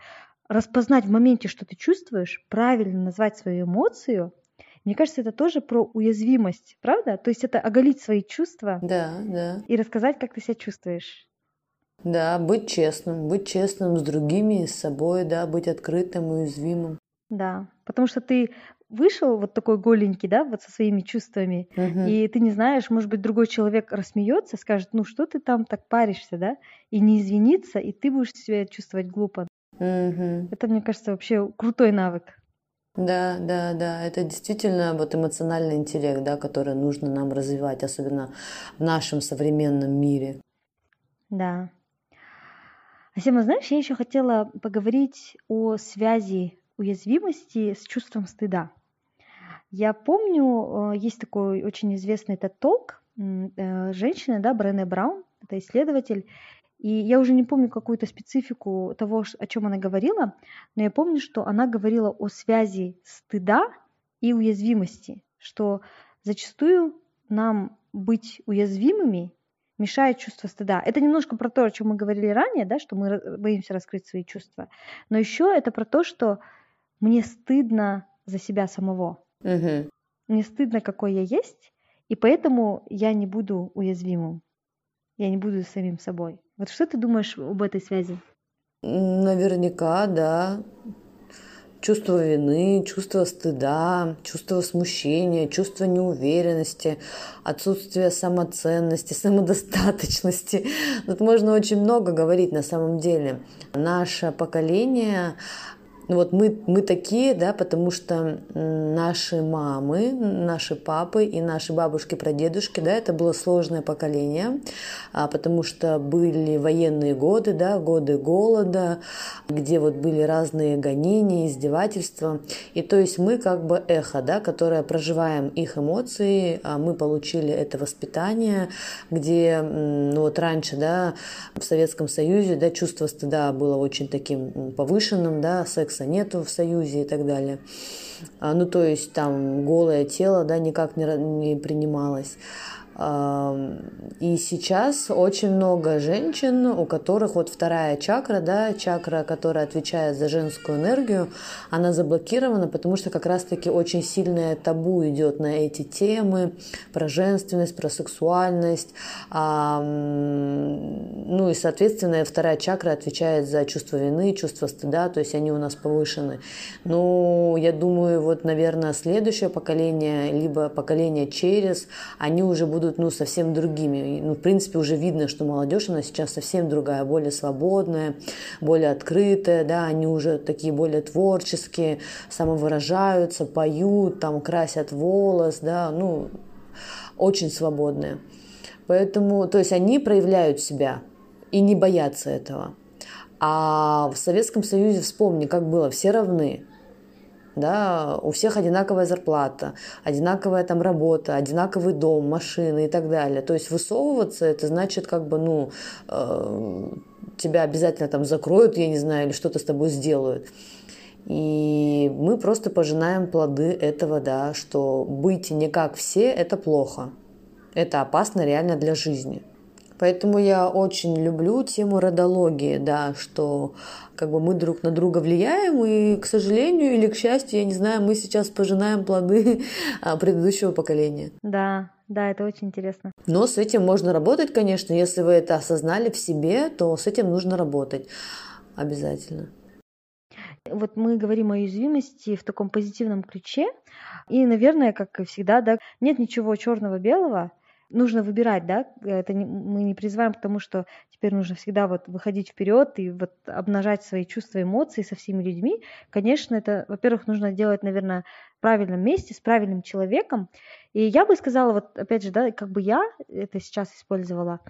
распознать 0.48 1.04
в 1.04 1.10
моменте, 1.10 1.48
что 1.48 1.66
ты 1.66 1.76
чувствуешь, 1.76 2.44
правильно 2.48 3.04
назвать 3.04 3.36
свою 3.36 3.66
эмоцию. 3.66 4.32
Мне 4.84 4.94
кажется, 4.94 5.20
это 5.20 5.32
тоже 5.32 5.60
про 5.60 5.82
уязвимость, 5.82 6.78
правда? 6.80 7.16
То 7.16 7.30
есть 7.30 7.44
это 7.44 7.60
оголить 7.60 8.00
свои 8.00 8.22
чувства 8.22 8.86
Да, 8.92 9.20
да. 9.26 9.62
и 9.66 9.76
рассказать, 9.76 10.18
как 10.18 10.34
ты 10.34 10.40
себя 10.40 10.54
чувствуешь. 10.54 11.28
Да, 12.04 12.38
быть 12.38 12.70
честным, 12.70 13.28
быть 13.28 13.46
честным 13.46 13.98
с 13.98 14.02
другими, 14.02 14.64
с 14.64 14.74
собой, 14.74 15.24
да, 15.24 15.46
быть 15.46 15.68
открытым, 15.68 16.28
уязвимым. 16.28 16.98
Да, 17.28 17.68
потому 17.84 18.06
что 18.06 18.20
ты 18.20 18.54
вышел 18.88 19.38
вот 19.38 19.54
такой 19.54 19.78
голенький, 19.78 20.28
да, 20.28 20.44
вот 20.44 20.62
со 20.62 20.70
своими 20.70 21.00
чувствами, 21.00 21.68
Мгм. 21.76 22.16
и 22.16 22.28
ты 22.28 22.40
не 22.40 22.50
знаешь, 22.50 22.90
может 22.90 23.10
быть, 23.10 23.20
другой 23.20 23.46
человек 23.46 23.92
рассмеется, 23.92 24.56
скажет, 24.56 24.90
ну 24.92 25.04
что 25.04 25.26
ты 25.26 25.40
там 25.40 25.64
так 25.64 25.88
паришься, 25.88 26.38
да, 26.38 26.56
и 26.90 27.00
не 27.00 27.20
извинится, 27.20 27.78
и 27.78 27.92
ты 27.92 28.10
будешь 28.10 28.32
себя 28.32 28.66
чувствовать 28.66 29.08
глупо. 29.08 29.48
Мгм. 29.80 30.48
Это, 30.50 30.66
мне 30.66 30.82
кажется, 30.82 31.12
вообще 31.12 31.48
крутой 31.56 31.92
навык. 31.92 32.34
Да, 32.96 33.38
да, 33.40 33.72
да, 33.74 34.02
это 34.04 34.22
действительно 34.24 34.92
вот 34.94 35.14
эмоциональный 35.14 35.76
интеллект, 35.76 36.22
да, 36.24 36.36
который 36.36 36.74
нужно 36.74 37.08
нам 37.10 37.32
развивать, 37.32 37.82
особенно 37.82 38.34
в 38.78 38.82
нашем 38.82 39.20
современном 39.22 39.92
мире. 39.92 40.40
Да. 41.30 41.68
Асема, 43.16 43.42
знаешь, 43.42 43.66
я 43.70 43.78
еще 43.78 43.94
хотела 43.94 44.44
поговорить 44.62 45.36
о 45.48 45.76
связи 45.76 46.58
уязвимости 46.78 47.74
с 47.74 47.84
чувством 47.84 48.26
стыда. 48.26 48.70
Я 49.70 49.92
помню, 49.92 50.92
э, 50.92 50.96
есть 50.98 51.20
такой 51.20 51.62
очень 51.62 51.94
известный 51.94 52.34
этот 52.34 52.58
толк 52.58 53.02
женщины, 53.18 54.40
да, 54.40 54.52
Брене 54.52 54.84
Браун, 54.84 55.24
это 55.40 55.56
исследователь, 55.56 56.26
и 56.78 56.88
я 56.88 57.18
уже 57.18 57.32
не 57.32 57.44
помню 57.44 57.68
какую-то 57.68 58.06
специфику 58.06 58.94
того, 58.98 59.24
о 59.38 59.46
чем 59.46 59.66
она 59.66 59.78
говорила, 59.78 60.34
но 60.74 60.82
я 60.82 60.90
помню, 60.90 61.20
что 61.20 61.46
она 61.46 61.66
говорила 61.66 62.10
о 62.10 62.28
связи 62.28 63.00
стыда 63.04 63.68
и 64.20 64.32
уязвимости, 64.34 65.22
что 65.38 65.80
зачастую 66.22 66.94
нам 67.28 67.78
быть 67.92 68.42
уязвимыми 68.46 69.32
мешает 69.78 70.18
чувство 70.18 70.48
стыда. 70.48 70.82
Это 70.84 71.00
немножко 71.00 71.36
про 71.36 71.48
то, 71.48 71.64
о 71.64 71.70
чем 71.70 71.88
мы 71.88 71.96
говорили 71.96 72.28
ранее, 72.28 72.66
да, 72.66 72.78
что 72.78 72.96
мы 72.96 73.38
боимся 73.38 73.72
раскрыть 73.72 74.06
свои 74.06 74.24
чувства. 74.24 74.68
Но 75.08 75.18
еще 75.18 75.52
это 75.54 75.70
про 75.70 75.84
то, 75.84 76.04
что 76.04 76.40
мне 77.00 77.22
стыдно 77.22 78.06
за 78.24 78.38
себя 78.38 78.66
самого. 78.68 79.22
Мгм. 79.42 79.90
Мне 80.28 80.42
стыдно, 80.42 80.80
какой 80.80 81.14
я 81.14 81.22
есть, 81.22 81.72
и 82.08 82.16
поэтому 82.16 82.84
я 82.90 83.12
не 83.12 83.26
буду 83.26 83.70
уязвимым. 83.74 84.42
Я 85.18 85.30
не 85.30 85.36
буду 85.36 85.62
самим 85.62 85.98
собой. 85.98 86.38
Вот 86.56 86.68
что 86.68 86.86
ты 86.86 86.98
думаешь 86.98 87.38
об 87.38 87.62
этой 87.62 87.80
связи? 87.80 88.18
Наверняка, 88.82 90.06
да. 90.06 90.62
Чувство 91.80 92.24
вины, 92.24 92.84
чувство 92.84 93.24
стыда, 93.24 94.16
чувство 94.22 94.60
смущения, 94.60 95.46
чувство 95.46 95.84
неуверенности, 95.84 96.98
отсутствие 97.44 98.10
самоценности, 98.10 99.12
самодостаточности. 99.14 100.66
Тут 101.06 101.20
можно 101.20 101.52
очень 101.52 101.80
много 101.80 102.12
говорить 102.12 102.52
на 102.52 102.62
самом 102.62 102.98
деле. 102.98 103.40
Наше 103.74 104.32
поколение 104.32 105.36
вот 106.08 106.32
мы, 106.32 106.56
мы 106.66 106.82
такие, 106.82 107.34
да, 107.34 107.52
потому 107.52 107.90
что 107.90 108.40
наши 108.54 109.42
мамы, 109.42 110.12
наши 110.12 110.76
папы 110.76 111.24
и 111.24 111.40
наши 111.40 111.72
бабушки, 111.72 112.14
прадедушки, 112.14 112.80
да, 112.80 112.92
это 112.92 113.12
было 113.12 113.32
сложное 113.32 113.82
поколение, 113.82 114.60
а, 115.12 115.26
потому 115.26 115.62
что 115.62 115.98
были 115.98 116.56
военные 116.58 117.14
годы, 117.14 117.52
да, 117.52 117.78
годы 117.78 118.18
голода, 118.18 118.98
где 119.48 119.80
вот 119.80 119.94
были 119.94 120.20
разные 120.20 120.76
гонения, 120.76 121.48
издевательства. 121.48 122.40
И 122.74 122.82
то 122.82 122.96
есть 122.96 123.18
мы 123.18 123.38
как 123.38 123.66
бы 123.66 123.82
эхо, 123.88 124.22
да, 124.22 124.40
которое 124.40 124.82
проживаем 124.82 125.48
их 125.48 125.76
эмоции, 125.76 126.60
а 126.62 126.78
мы 126.78 126.94
получили 126.94 127.50
это 127.52 127.78
воспитание, 127.78 128.68
где, 129.10 129.60
ну 129.60 130.20
вот 130.20 130.38
раньше, 130.38 130.76
да, 130.76 131.14
в 131.54 131.64
Советском 131.64 132.06
Союзе, 132.06 132.54
да, 132.54 132.70
чувство 132.70 133.06
стыда 133.08 133.52
было 133.52 133.76
очень 133.76 134.08
таким 134.08 134.72
повышенным, 134.72 135.40
да, 135.40 135.64
секса 135.96 136.06
нету 136.06 136.42
в 136.42 136.48
Союзе 136.48 137.02
и 137.02 137.04
так 137.04 137.26
далее. 137.26 137.58
А, 138.40 138.54
Ну, 138.54 138.66
то 138.66 138.84
есть 138.84 139.12
там 139.12 139.64
голое 139.64 140.04
тело, 140.04 140.44
да, 140.44 140.58
никак 140.58 140.96
не, 140.96 141.04
не 141.04 141.56
принималось. 141.56 142.36
И 142.98 144.36
сейчас 144.38 145.10
очень 145.10 145.50
много 145.50 146.00
женщин, 146.00 146.64
у 146.66 146.86
которых 146.86 147.34
вот 147.34 147.50
вторая 147.50 147.98
чакра, 147.98 148.40
да, 148.40 148.72
чакра, 148.72 149.22
которая 149.22 149.64
отвечает 149.64 150.16
за 150.16 150.30
женскую 150.30 150.78
энергию, 150.78 151.28
она 151.68 151.92
заблокирована, 151.92 152.68
потому 152.68 152.96
что 152.96 153.10
как 153.10 153.26
раз-таки 153.26 153.68
очень 153.68 154.02
сильное 154.02 154.56
табу 154.56 155.04
идет 155.04 155.40
на 155.40 155.58
эти 155.58 155.82
темы 155.82 156.52
про 156.94 157.06
женственность, 157.06 157.76
про 157.76 157.90
сексуальность. 157.90 158.94
Ну 159.30 159.50
и, 161.50 161.54
соответственно, 161.54 162.24
вторая 162.24 162.56
чакра 162.56 162.92
отвечает 162.92 163.46
за 163.46 163.66
чувство 163.66 163.98
вины, 163.98 164.32
чувство 164.32 164.68
стыда, 164.68 165.10
то 165.10 165.20
есть 165.20 165.34
они 165.34 165.52
у 165.52 165.58
нас 165.58 165.74
повышены. 165.74 166.40
Ну, 166.84 167.58
я 167.58 167.72
думаю, 167.72 168.22
вот, 168.22 168.44
наверное, 168.44 168.94
следующее 168.94 169.50
поколение, 169.50 170.32
либо 170.32 170.70
поколение 170.70 171.26
через, 171.26 171.88
они 172.18 172.42
уже 172.42 172.64
будут, 172.64 172.85
ну, 172.96 173.10
совсем 173.10 173.54
другими. 173.54 174.20
Ну, 174.20 174.34
в 174.34 174.38
принципе, 174.38 174.78
уже 174.78 174.96
видно, 174.96 175.28
что 175.28 175.44
молодежь, 175.44 175.88
она 175.88 176.02
сейчас 176.02 176.32
совсем 176.32 176.68
другая, 176.68 177.04
более 177.04 177.30
свободная, 177.30 178.16
более 178.60 178.90
открытая, 178.90 179.64
да, 179.64 179.86
они 179.86 180.06
уже 180.06 180.38
такие 180.38 180.72
более 180.72 181.02
творческие, 181.02 181.98
самовыражаются, 182.30 183.44
поют, 183.46 184.20
там, 184.20 184.40
красят 184.40 184.92
волос, 184.92 185.58
да, 185.60 185.90
ну, 185.90 186.30
очень 187.16 187.50
свободные. 187.50 188.18
Поэтому, 188.86 189.48
то 189.48 189.58
есть 189.58 189.72
они 189.72 189.98
проявляют 189.98 190.60
себя 190.60 191.02
и 191.50 191.60
не 191.60 191.74
боятся 191.74 192.30
этого. 192.30 192.74
А 193.38 194.10
в 194.14 194.16
Советском 194.16 194.62
Союзе, 194.62 195.00
вспомни, 195.00 195.46
как 195.46 195.68
было, 195.68 195.90
все 195.90 196.10
равны. 196.10 196.64
Да, 197.56 198.18
у 198.22 198.32
всех 198.32 198.58
одинаковая 198.58 199.06
зарплата, 199.06 199.72
одинаковая 200.04 200.62
там 200.62 200.82
работа, 200.82 201.36
одинаковый 201.36 201.94
дом, 201.94 202.28
машины 202.28 202.84
и 202.84 202.88
так 202.88 203.08
далее. 203.08 203.40
То 203.40 203.54
есть 203.54 203.70
высовываться, 203.70 204.44
это 204.44 204.66
значит 204.66 205.06
как 205.06 205.26
бы, 205.26 205.38
ну, 205.38 205.70
э, 206.08 206.88
тебя 207.38 207.62
обязательно 207.62 208.08
там 208.08 208.26
закроют, 208.26 208.76
я 208.76 208.88
не 208.88 208.98
знаю, 208.98 209.26
или 209.26 209.32
что-то 209.32 209.58
с 209.58 209.64
тобой 209.64 209.88
сделают. 209.88 210.48
И 211.24 212.12
мы 212.14 212.36
просто 212.36 212.68
пожинаем 212.68 213.26
плоды 213.26 213.72
этого, 213.72 214.20
да, 214.20 214.52
что 214.52 215.04
быть 215.04 215.50
не 215.50 215.68
как 215.68 215.94
все– 215.94 216.30
это 216.32 216.58
плохо. 216.58 217.10
Это 217.74 218.02
опасно 218.02 218.44
реально 218.44 218.76
для 218.76 218.94
жизни. 218.94 219.42
Поэтому 219.98 220.38
я 220.38 220.68
очень 220.68 221.16
люблю 221.22 221.62
тему 221.62 222.00
родологии, 222.00 222.78
да, 222.78 223.14
что 223.14 223.74
как 224.14 224.30
бы 224.30 224.40
мы 224.40 224.54
друг 224.54 224.82
на 224.82 224.90
друга 224.90 225.18
влияем, 225.18 225.84
и, 225.84 226.16
к 226.16 226.26
сожалению 226.26 226.94
или 226.94 227.06
к 227.06 227.16
счастью, 227.16 227.60
я 227.60 227.64
не 227.64 227.74
знаю, 227.74 228.02
мы 228.02 228.14
сейчас 228.14 228.48
пожинаем 228.48 229.04
плоды 229.04 229.62
а, 230.02 230.16
предыдущего 230.16 230.72
поколения. 230.72 231.30
Да, 231.42 231.90
да, 232.08 232.30
это 232.30 232.44
очень 232.44 232.68
интересно. 232.68 233.12
Но 233.26 233.46
с 233.46 233.58
этим 233.58 233.84
можно 233.84 234.12
работать, 234.12 234.52
конечно, 234.52 234.92
если 234.92 235.22
вы 235.22 235.32
это 235.32 235.56
осознали 235.56 236.10
в 236.10 236.16
себе, 236.16 236.68
то 236.68 236.96
с 236.96 237.06
этим 237.06 237.30
нужно 237.30 237.56
работать 237.56 238.08
обязательно. 238.76 239.48
Вот 240.70 240.96
мы 240.96 241.16
говорим 241.16 241.52
о 241.52 241.54
уязвимости 241.54 242.36
в 242.36 242.44
таком 242.44 242.70
позитивном 242.70 243.22
ключе, 243.22 243.66
и, 244.28 244.44
наверное, 244.44 244.92
как 244.92 245.20
и 245.20 245.24
всегда, 245.24 245.60
да, 245.60 245.78
нет 246.00 246.18
ничего 246.18 246.54
черного-белого. 246.56 247.52
Нужно 247.90 248.22
выбирать, 248.22 248.66
да, 248.66 248.86
это 249.02 249.32
не, 249.32 249.44
мы 249.44 249.82
не 249.84 249.94
призываем 249.94 250.34
к 250.34 250.40
тому, 250.40 250.58
что 250.58 250.86
теперь 251.10 251.34
нужно 251.34 251.54
всегда 251.54 251.86
вот 251.86 252.08
выходить 252.08 252.50
вперед 252.50 252.98
и 252.98 253.10
вот 253.10 253.34
обнажать 253.46 254.02
свои 254.02 254.24
чувства, 254.24 254.62
эмоции 254.62 255.02
со 255.02 255.14
всеми 255.16 255.42
людьми. 255.42 255.82
Конечно, 256.10 256.54
это, 256.56 256.84
во-первых, 256.88 257.26
нужно 257.26 257.52
делать, 257.52 257.82
наверное, 257.82 258.24
в 258.58 258.60
правильном 258.60 259.00
месте, 259.00 259.34
с 259.34 259.40
правильным 259.40 259.82
человеком. 259.82 260.48
И 260.92 261.02
я 261.02 261.26
бы 261.26 261.36
сказала, 261.36 261.72
вот 261.72 261.98
опять 261.98 262.22
же, 262.22 262.30
да, 262.30 262.50
как 262.50 262.70
бы 262.70 262.80
я 262.80 263.02
это 263.28 263.60
сейчас 263.60 263.94
использовала, 263.94 264.60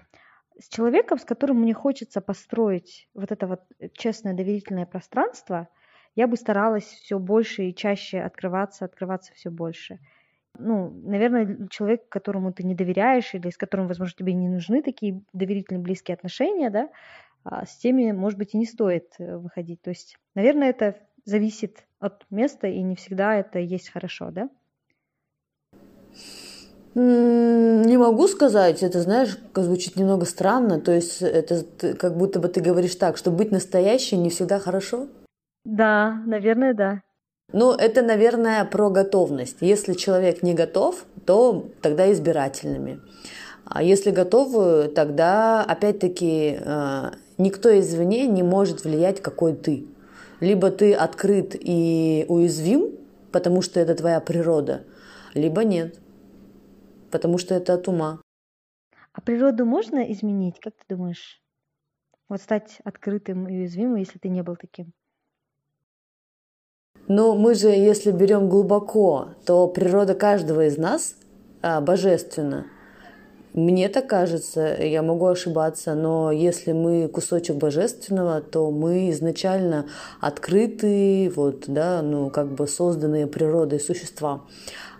с 0.59 0.69
человеком, 0.69 1.19
с 1.19 1.25
которым 1.25 1.61
мне 1.61 1.73
хочется 1.73 2.21
построить 2.21 3.09
вот 3.13 3.31
это 3.31 3.47
вот 3.47 3.61
честное 3.93 4.33
доверительное 4.33 4.85
пространство, 4.85 5.67
я 6.15 6.27
бы 6.27 6.35
старалась 6.35 6.85
все 6.85 7.19
больше 7.19 7.65
и 7.65 7.75
чаще 7.75 8.19
открываться, 8.21 8.85
открываться 8.85 9.33
все 9.33 9.51
больше 9.51 9.99
ну, 10.59 10.89
наверное, 10.89 11.67
человек, 11.69 12.09
которому 12.09 12.53
ты 12.53 12.63
не 12.63 12.75
доверяешь 12.75 13.33
или 13.33 13.49
с 13.49 13.57
которым, 13.57 13.87
возможно, 13.87 14.15
тебе 14.17 14.33
не 14.33 14.49
нужны 14.49 14.81
такие 14.81 15.21
доверительные 15.33 15.81
близкие 15.81 16.15
отношения, 16.15 16.69
да, 16.69 16.89
а 17.43 17.65
с 17.65 17.77
теми, 17.77 18.11
может 18.11 18.37
быть, 18.37 18.53
и 18.53 18.57
не 18.57 18.65
стоит 18.65 19.13
э, 19.19 19.37
выходить. 19.37 19.81
То 19.81 19.89
есть, 19.89 20.17
наверное, 20.35 20.69
это 20.69 20.97
зависит 21.25 21.85
от 21.99 22.25
места, 22.29 22.67
и 22.67 22.81
не 22.81 22.95
всегда 22.95 23.35
это 23.35 23.59
есть 23.59 23.89
хорошо, 23.89 24.31
да? 24.31 24.49
Не 26.95 27.97
могу 27.97 28.27
сказать, 28.27 28.81
это, 28.81 29.01
знаешь, 29.01 29.37
звучит 29.53 29.97
немного 29.97 30.25
странно, 30.25 30.79
то 30.79 30.91
есть 30.91 31.21
это 31.21 31.63
как 31.93 32.17
будто 32.17 32.39
бы 32.39 32.47
ты 32.47 32.59
говоришь 32.59 32.95
так, 32.95 33.17
что 33.17 33.29
быть 33.29 33.51
настоящим 33.51 34.23
не 34.23 34.31
всегда 34.31 34.57
хорошо? 34.57 35.07
Да, 35.63 36.13
наверное, 36.25 36.73
да. 36.73 37.01
Ну, 37.53 37.71
это, 37.73 38.01
наверное, 38.01 38.65
про 38.65 38.89
готовность. 38.89 39.57
Если 39.61 39.93
человек 39.93 40.43
не 40.43 40.53
готов, 40.53 41.05
то 41.25 41.69
тогда 41.81 42.11
избирательными. 42.11 42.99
А 43.63 43.81
если 43.83 44.11
готовы, 44.11 44.89
тогда, 44.89 45.63
опять-таки, 45.63 46.57
э, 46.59 47.11
никто 47.37 47.79
извне 47.79 48.27
не 48.27 48.43
может 48.43 48.83
влиять, 48.83 49.21
какой 49.21 49.55
ты. 49.55 49.87
Либо 50.41 50.71
ты 50.71 50.93
открыт 50.93 51.55
и 51.57 52.25
уязвим, 52.27 52.97
потому 53.31 53.61
что 53.61 53.79
это 53.79 53.95
твоя 53.95 54.19
природа, 54.19 54.83
либо 55.33 55.63
нет, 55.63 55.99
потому 57.11 57.37
что 57.37 57.55
это 57.55 57.73
от 57.73 57.87
ума. 57.87 58.21
А 59.13 59.21
природу 59.21 59.65
можно 59.65 59.99
изменить, 60.11 60.59
как 60.59 60.75
ты 60.75 60.95
думаешь? 60.95 61.41
Вот 62.29 62.41
стать 62.41 62.79
открытым 62.83 63.47
и 63.47 63.57
уязвимым, 63.59 63.95
если 63.95 64.19
ты 64.19 64.29
не 64.29 64.43
был 64.43 64.57
таким? 64.57 64.93
Но 67.07 67.35
мы 67.35 67.55
же, 67.55 67.69
если 67.69 68.11
берем 68.11 68.49
глубоко, 68.49 69.29
то 69.45 69.67
природа 69.67 70.13
каждого 70.13 70.65
из 70.65 70.77
нас 70.77 71.15
а, 71.61 71.79
божественна. 71.79 72.65
Мне 73.53 73.89
так 73.89 74.07
кажется, 74.07 74.75
я 74.79 75.01
могу 75.01 75.25
ошибаться, 75.25 75.95
но 75.95 76.31
если 76.31 76.73
мы 76.73 77.07
кусочек 77.07 77.55
божественного, 77.55 78.41
то 78.41 78.69
мы 78.69 79.09
изначально 79.09 79.87
открытые, 80.19 81.31
вот, 81.31 81.63
да, 81.65 82.01
ну, 82.03 82.29
как 82.29 82.49
бы 82.49 82.67
созданные 82.67 83.25
природой 83.25 83.79
существа. 83.79 84.41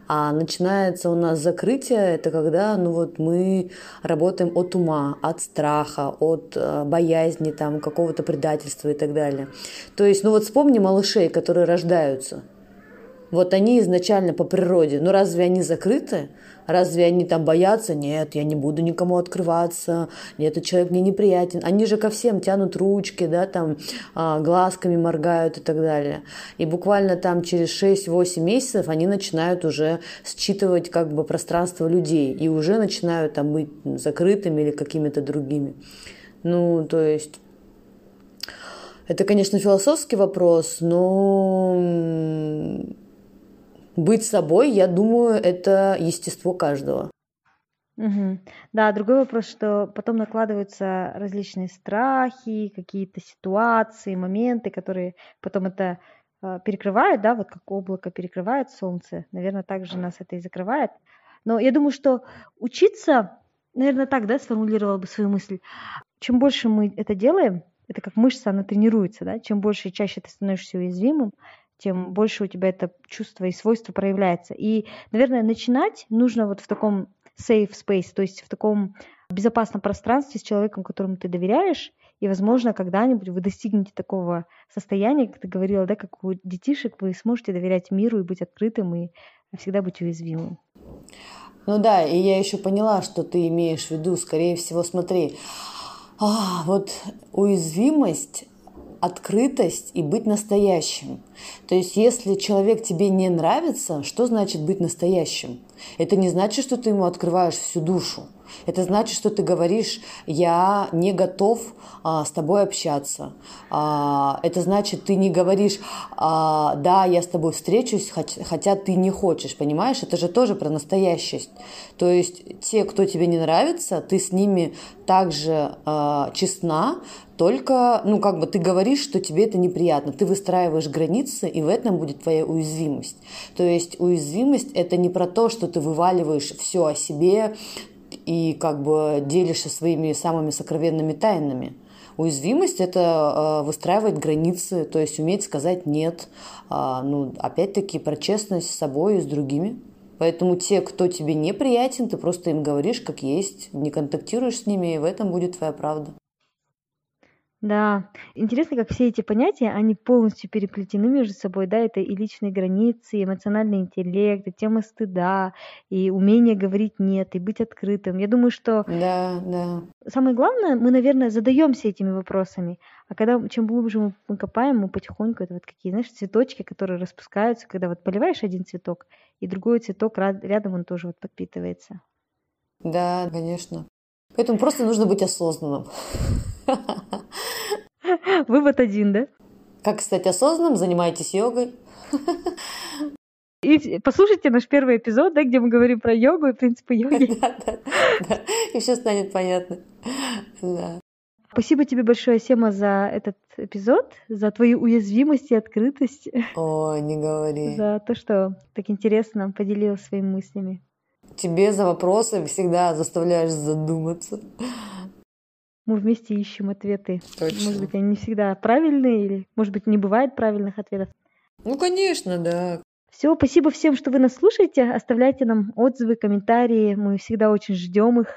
А 0.07 0.31
начинается 0.31 1.09
у 1.09 1.15
нас 1.15 1.39
закрытие, 1.39 2.15
это 2.15 2.31
когда 2.31 2.77
ну 2.77 2.91
вот, 2.91 3.19
мы 3.19 3.71
работаем 4.03 4.51
от 4.55 4.75
ума, 4.75 5.17
от 5.21 5.41
страха, 5.41 6.15
от 6.19 6.53
э, 6.55 6.83
боязни, 6.85 7.51
там, 7.51 7.79
какого-то 7.79 8.23
предательства 8.23 8.89
и 8.89 8.93
так 8.93 9.13
далее. 9.13 9.47
То 9.95 10.05
есть, 10.05 10.23
ну 10.23 10.31
вот 10.31 10.43
вспомни 10.43 10.79
малышей, 10.79 11.29
которые 11.29 11.65
рождаются. 11.65 12.43
Вот 13.31 13.53
они 13.53 13.79
изначально 13.79 14.33
по 14.33 14.43
природе, 14.43 14.99
ну 15.01 15.11
разве 15.11 15.45
они 15.45 15.61
закрыты? 15.61 16.29
Разве 16.67 17.05
они 17.05 17.23
там 17.23 17.45
боятся? 17.45 17.95
Нет, 17.95 18.35
я 18.35 18.43
не 18.43 18.55
буду 18.55 18.81
никому 18.81 19.17
открываться. 19.17 20.09
Нет, 20.37 20.51
этот 20.51 20.65
человек 20.65 20.91
мне 20.91 20.99
неприятен. 20.99 21.61
Они 21.63 21.85
же 21.85 21.95
ко 21.95 22.09
всем 22.09 22.41
тянут 22.41 22.75
ручки, 22.75 23.25
да, 23.25 23.47
там 23.47 23.77
а, 24.13 24.41
глазками 24.41 24.97
моргают 24.97 25.57
и 25.57 25.61
так 25.61 25.77
далее. 25.77 26.23
И 26.57 26.65
буквально 26.65 27.15
там 27.15 27.41
через 27.41 27.69
6-8 27.81 28.41
месяцев 28.41 28.89
они 28.89 29.07
начинают 29.07 29.63
уже 29.63 29.99
считывать 30.25 30.89
как 30.89 31.13
бы 31.13 31.23
пространство 31.23 31.87
людей 31.87 32.33
и 32.33 32.49
уже 32.49 32.77
начинают 32.77 33.33
там 33.33 33.53
быть 33.53 33.69
закрытыми 33.85 34.61
или 34.61 34.71
какими-то 34.71 35.21
другими. 35.21 35.73
Ну, 36.43 36.85
то 36.85 36.99
есть 36.99 37.39
это, 39.07 39.23
конечно, 39.23 39.57
философский 39.57 40.17
вопрос, 40.17 40.79
но 40.81 41.75
быть 43.97 44.25
собой, 44.25 44.69
я 44.69 44.87
думаю, 44.87 45.35
это 45.35 45.97
естество 45.99 46.53
каждого. 46.53 47.11
Угу. 47.97 48.37
Да, 48.73 48.91
другой 48.91 49.17
вопрос, 49.17 49.49
что 49.49 49.87
потом 49.87 50.17
накладываются 50.17 51.11
различные 51.15 51.67
страхи, 51.67 52.71
какие-то 52.75 53.19
ситуации, 53.19 54.13
моменты, 54.13 54.69
которые 54.69 55.15
потом 55.41 55.65
это 55.65 55.97
э, 56.43 56.59
перекрывают, 56.63 57.21
да, 57.21 57.33
вот 57.33 57.47
как 57.47 57.63
облако 57.65 58.11
перекрывает 58.11 58.69
солнце, 58.69 59.25
наверное, 59.31 59.63
также 59.63 59.97
нас 59.97 60.17
это 60.19 60.35
и 60.35 60.39
закрывает. 60.39 60.91
Но 61.43 61.57
я 61.57 61.71
думаю, 61.71 61.91
что 61.91 62.23
учиться, 62.59 63.39
наверное, 63.73 64.05
так, 64.05 64.27
да, 64.27 64.37
сформулировала 64.37 64.99
бы 64.99 65.07
свою 65.07 65.31
мысль. 65.31 65.59
Чем 66.19 66.37
больше 66.37 66.69
мы 66.69 66.93
это 66.95 67.15
делаем, 67.15 67.63
это 67.87 68.01
как 68.01 68.15
мышца, 68.15 68.51
она 68.51 68.63
тренируется, 68.63 69.25
да, 69.25 69.39
чем 69.39 69.59
больше 69.59 69.87
и 69.87 69.93
чаще 69.93 70.21
ты 70.21 70.29
становишься 70.29 70.77
уязвимым, 70.77 71.31
тем 71.77 72.13
больше 72.13 72.43
у 72.43 72.47
тебя 72.47 72.69
это 72.69 72.91
чувство 73.07 73.45
и 73.45 73.51
свойство 73.51 73.93
проявляется. 73.93 74.53
И, 74.53 74.85
наверное, 75.11 75.43
начинать 75.43 76.05
нужно 76.09 76.47
вот 76.47 76.59
в 76.59 76.67
таком 76.67 77.07
safe 77.39 77.71
space, 77.71 78.13
то 78.13 78.21
есть 78.21 78.41
в 78.41 78.49
таком 78.49 78.95
безопасном 79.29 79.81
пространстве 79.81 80.39
с 80.39 80.43
человеком, 80.43 80.83
которому 80.83 81.17
ты 81.17 81.27
доверяешь, 81.27 81.91
и, 82.19 82.27
возможно, 82.27 82.73
когда-нибудь 82.73 83.29
вы 83.29 83.41
достигнете 83.41 83.91
такого 83.93 84.45
состояния, 84.73 85.27
как 85.27 85.39
ты 85.39 85.47
говорила, 85.47 85.85
да, 85.85 85.95
как 85.95 86.23
у 86.23 86.33
детишек, 86.43 86.95
вы 86.99 87.13
сможете 87.13 87.53
доверять 87.53 87.91
миру 87.91 88.19
и 88.19 88.23
быть 88.23 88.41
открытым, 88.41 88.95
и 88.95 89.09
всегда 89.57 89.81
быть 89.81 90.01
уязвимым. 90.01 90.59
Ну 91.67 91.79
да, 91.79 92.03
и 92.03 92.17
я 92.17 92.39
еще 92.39 92.57
поняла, 92.57 93.01
что 93.01 93.23
ты 93.23 93.47
имеешь 93.49 93.87
в 93.87 93.91
виду, 93.91 94.15
скорее 94.15 94.55
всего, 94.55 94.83
смотри, 94.83 95.37
а, 96.17 96.63
вот 96.65 96.91
уязвимость 97.33 98.45
открытость 99.01 99.91
и 99.93 100.01
быть 100.01 100.25
настоящим. 100.25 101.21
То 101.67 101.75
есть, 101.75 101.97
если 101.97 102.35
человек 102.35 102.83
тебе 102.83 103.09
не 103.09 103.29
нравится, 103.29 104.03
что 104.03 104.27
значит 104.27 104.61
быть 104.61 104.79
настоящим? 104.79 105.59
Это 105.97 106.15
не 106.15 106.29
значит, 106.29 106.65
что 106.65 106.77
ты 106.77 106.89
ему 106.89 107.05
открываешь 107.05 107.55
всю 107.55 107.81
душу. 107.81 108.27
Это 108.65 108.83
значит, 108.83 109.15
что 109.15 109.29
ты 109.29 109.43
говоришь, 109.43 110.01
я 110.25 110.89
не 110.91 111.13
готов 111.13 111.59
а, 112.03 112.25
с 112.25 112.31
тобой 112.31 112.63
общаться. 112.63 113.33
А, 113.69 114.39
это 114.43 114.61
значит, 114.61 115.05
ты 115.05 115.15
не 115.15 115.29
говоришь, 115.29 115.79
а, 116.15 116.75
да, 116.75 117.05
я 117.05 117.21
с 117.21 117.27
тобой 117.27 117.51
встречусь, 117.51 118.09
хотя, 118.09 118.75
ты 118.75 118.95
не 118.95 119.09
хочешь, 119.09 119.55
понимаешь? 119.57 120.03
Это 120.03 120.17
же 120.17 120.27
тоже 120.27 120.55
про 120.55 120.69
настоящесть. 120.69 121.49
То 121.97 122.09
есть 122.09 122.61
те, 122.61 122.83
кто 122.85 123.05
тебе 123.05 123.27
не 123.27 123.39
нравится, 123.39 124.01
ты 124.01 124.19
с 124.19 124.31
ними 124.31 124.75
также 125.05 125.75
а, 125.85 126.31
честна, 126.33 126.99
только, 127.37 128.01
ну, 128.03 128.19
как 128.19 128.39
бы 128.39 128.47
ты 128.47 128.57
говоришь, 128.57 129.01
что 129.01 129.19
тебе 129.19 129.45
это 129.45 129.59
неприятно. 129.59 130.11
Ты 130.11 130.25
выстраиваешь 130.25 130.87
границы, 130.87 131.47
и 131.47 131.61
в 131.61 131.67
этом 131.67 131.97
будет 131.97 132.23
твоя 132.23 132.43
уязвимость. 132.43 133.17
То 133.55 133.63
есть 133.63 133.99
уязвимость– 133.99 134.71
это 134.73 134.97
не 134.97 135.09
про 135.09 135.27
то, 135.27 135.47
что 135.47 135.66
ты 135.67 135.79
вываливаешь 135.79 136.55
все 136.57 136.85
о 136.85 136.95
себе 136.95 137.55
и 138.25 138.57
как 138.59 138.81
бы 138.83 139.23
делишься 139.25 139.69
своими 139.69 140.13
самыми 140.13 140.49
сокровенными 140.49 141.13
тайнами. 141.13 141.73
Уязвимость– 142.17 142.79
это 142.79 143.61
э, 143.61 143.65
выстраивать 143.65 144.17
границы, 144.17 144.85
то 144.85 144.97
есть 144.97 145.19
уметь 145.19 145.43
сказать 145.43 145.85
«нет». 145.85 146.29
Э, 146.69 147.01
ну, 147.03 147.33
опять-таки, 147.37 147.99
про 147.99 148.15
честность 148.15 148.71
с 148.71 148.77
собой 148.77 149.17
и 149.17 149.21
с 149.21 149.25
другими. 149.25 149.79
Поэтому 150.17 150.55
те, 150.55 150.81
кто 150.81 151.07
тебе 151.07 151.35
неприятен, 151.35 152.09
ты 152.09 152.17
просто 152.17 152.49
им 152.49 152.63
говоришь, 152.63 153.01
как 153.01 153.21
есть, 153.21 153.71
не 153.71 153.91
контактируешь 153.91 154.61
с 154.61 154.65
ними, 154.65 154.95
и 154.95 154.97
в 154.97 155.03
этом 155.03 155.31
будет 155.31 155.57
твоя 155.57 155.71
правда. 155.71 156.11
Да, 157.61 158.11
интересно, 158.35 158.77
как 158.77 158.91
все 158.91 159.07
эти 159.07 159.21
понятия, 159.21 159.71
они 159.71 159.95
полностью 159.95 160.47
переплетены 160.47 161.07
между 161.07 161.33
собой, 161.33 161.65
да, 161.65 161.77
это 161.79 161.99
и 161.99 162.15
личные 162.15 162.51
границы, 162.51 163.17
и 163.17 163.23
эмоциональный 163.23 163.79
интеллект, 163.79 164.47
и 164.47 164.51
тема 164.51 164.81
стыда, 164.81 165.53
и 165.89 166.11
умение 166.11 166.55
говорить 166.55 166.99
нет, 166.99 167.35
и 167.35 167.39
быть 167.39 167.59
открытым. 167.59 168.19
Я 168.19 168.27
думаю, 168.27 168.51
что 168.51 168.85
Да, 168.87 169.41
да. 169.43 169.81
самое 170.07 170.35
главное, 170.35 170.75
мы, 170.75 170.91
наверное, 170.91 171.31
задаемся 171.31 171.87
этими 171.87 172.11
вопросами, 172.11 172.79
а 173.07 173.15
когда 173.15 173.41
чем 173.49 173.65
глубже 173.65 174.13
мы, 174.27 174.37
копаем, 174.37 174.77
мы 174.77 174.87
потихоньку, 174.87 175.43
это 175.43 175.55
вот 175.55 175.65
какие, 175.65 175.91
знаешь, 175.91 176.11
цветочки, 176.11 176.61
которые 176.61 176.99
распускаются, 176.99 177.67
когда 177.67 177.89
вот 177.89 178.03
поливаешь 178.03 178.43
один 178.43 178.65
цветок, 178.65 179.07
и 179.39 179.47
другой 179.47 179.79
цветок 179.79 180.19
рядом 180.19 180.75
он 180.75 180.83
тоже 180.83 181.07
вот 181.07 181.19
подпитывается. 181.19 182.01
Да, 182.81 183.27
конечно. 183.31 183.87
Поэтому 184.35 184.59
просто 184.59 184.85
нужно 184.85 185.07
быть 185.07 185.23
осознанным. 185.23 185.87
Вывод 188.47 188.79
один, 188.79 189.13
да? 189.13 189.27
Как 189.83 190.01
стать 190.01 190.27
осознанным? 190.27 190.75
Занимайтесь 190.75 191.33
йогой. 191.33 191.73
И 193.63 193.99
послушайте 194.03 194.49
наш 194.49 194.67
первый 194.67 194.97
эпизод, 194.97 195.33
да, 195.33 195.43
где 195.43 195.59
мы 195.59 195.69
говорим 195.69 195.99
про 195.99 196.13
йогу 196.13 196.47
и 196.47 196.53
принципы 196.53 196.93
йоги. 196.95 197.37
Да, 197.39 197.55
да, 197.65 197.77
да. 198.29 198.39
И 198.73 198.79
все 198.79 198.95
станет 198.95 199.31
понятно. 199.31 199.79
Да. 200.61 200.99
Спасибо 201.51 201.85
тебе 201.85 202.03
большое, 202.03 202.39
Сема, 202.39 202.71
за 202.71 203.09
этот 203.11 203.37
эпизод, 203.57 204.13
за 204.29 204.51
твою 204.51 204.79
уязвимость 204.79 205.49
и 205.49 205.55
открытость. 205.55 206.29
Ой, 206.55 207.01
не 207.01 207.17
говори. 207.17 207.75
За 207.77 207.99
то, 208.05 208.13
что 208.13 208.55
так 208.73 208.89
интересно 208.89 209.51
поделилась 209.51 210.01
своими 210.01 210.27
мыслями. 210.27 210.83
Тебе 211.35 211.73
за 211.73 211.85
вопросы 211.85 212.45
всегда 212.45 212.95
заставляешь 212.95 213.51
задуматься. 213.51 214.39
Мы 215.87 215.95
вместе 215.95 216.35
ищем 216.35 216.69
ответы. 216.69 217.21
Точно. 217.39 217.65
Может 217.65 217.81
быть, 217.81 217.95
они 217.95 218.03
не 218.03 218.15
всегда 218.17 218.53
правильные, 218.55 219.25
или, 219.25 219.47
может 219.55 219.73
быть, 219.73 219.87
не 219.87 219.97
бывает 219.97 220.35
правильных 220.35 220.77
ответов. 220.77 221.07
Ну, 221.63 221.77
конечно, 221.77 222.37
да. 222.37 222.81
Все, 223.09 223.33
спасибо 223.35 223.71
всем, 223.71 223.95
что 223.95 224.11
вы 224.11 224.19
нас 224.19 224.35
слушаете. 224.35 224.91
Оставляйте 224.91 225.45
нам 225.45 225.71
отзывы, 225.75 226.15
комментарии. 226.17 226.93
Мы 226.93 227.17
всегда 227.17 227.49
очень 227.49 227.73
ждем 227.73 228.19
их. 228.19 228.27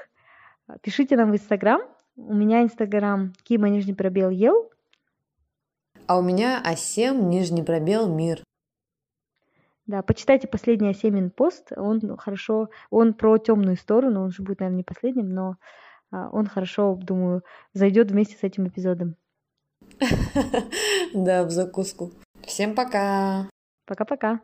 Пишите 0.81 1.17
нам 1.17 1.31
в 1.31 1.35
Инстаграм. 1.35 1.81
У 2.15 2.33
меня 2.33 2.63
Инстаграм 2.63 3.33
Кима 3.43 3.69
нижний 3.69 3.93
пробел 3.93 4.29
ел. 4.29 4.71
А 6.07 6.17
у 6.17 6.21
меня 6.21 6.61
Асем 6.63 7.29
нижний 7.29 7.63
пробел 7.63 8.07
мир. 8.07 8.41
Да, 9.87 10.01
почитайте 10.01 10.47
последний 10.47 10.89
Асемин 10.89 11.31
пост. 11.31 11.73
Он 11.75 12.15
хорошо, 12.17 12.69
он 12.89 13.13
про 13.13 13.37
темную 13.37 13.75
сторону. 13.75 14.23
Он 14.23 14.31
же 14.31 14.41
будет, 14.41 14.61
наверное, 14.61 14.77
не 14.77 14.83
последним, 14.83 15.33
но 15.33 15.57
он 16.11 16.47
хорошо, 16.47 16.95
думаю, 16.95 17.43
зайдет 17.73 18.11
вместе 18.11 18.35
с 18.35 18.43
этим 18.43 18.67
эпизодом. 18.67 19.15
Да, 21.13 21.43
в 21.43 21.51
закуску. 21.51 22.11
Всем 22.45 22.73
пока. 22.73 23.49
Пока-пока. 23.85 24.41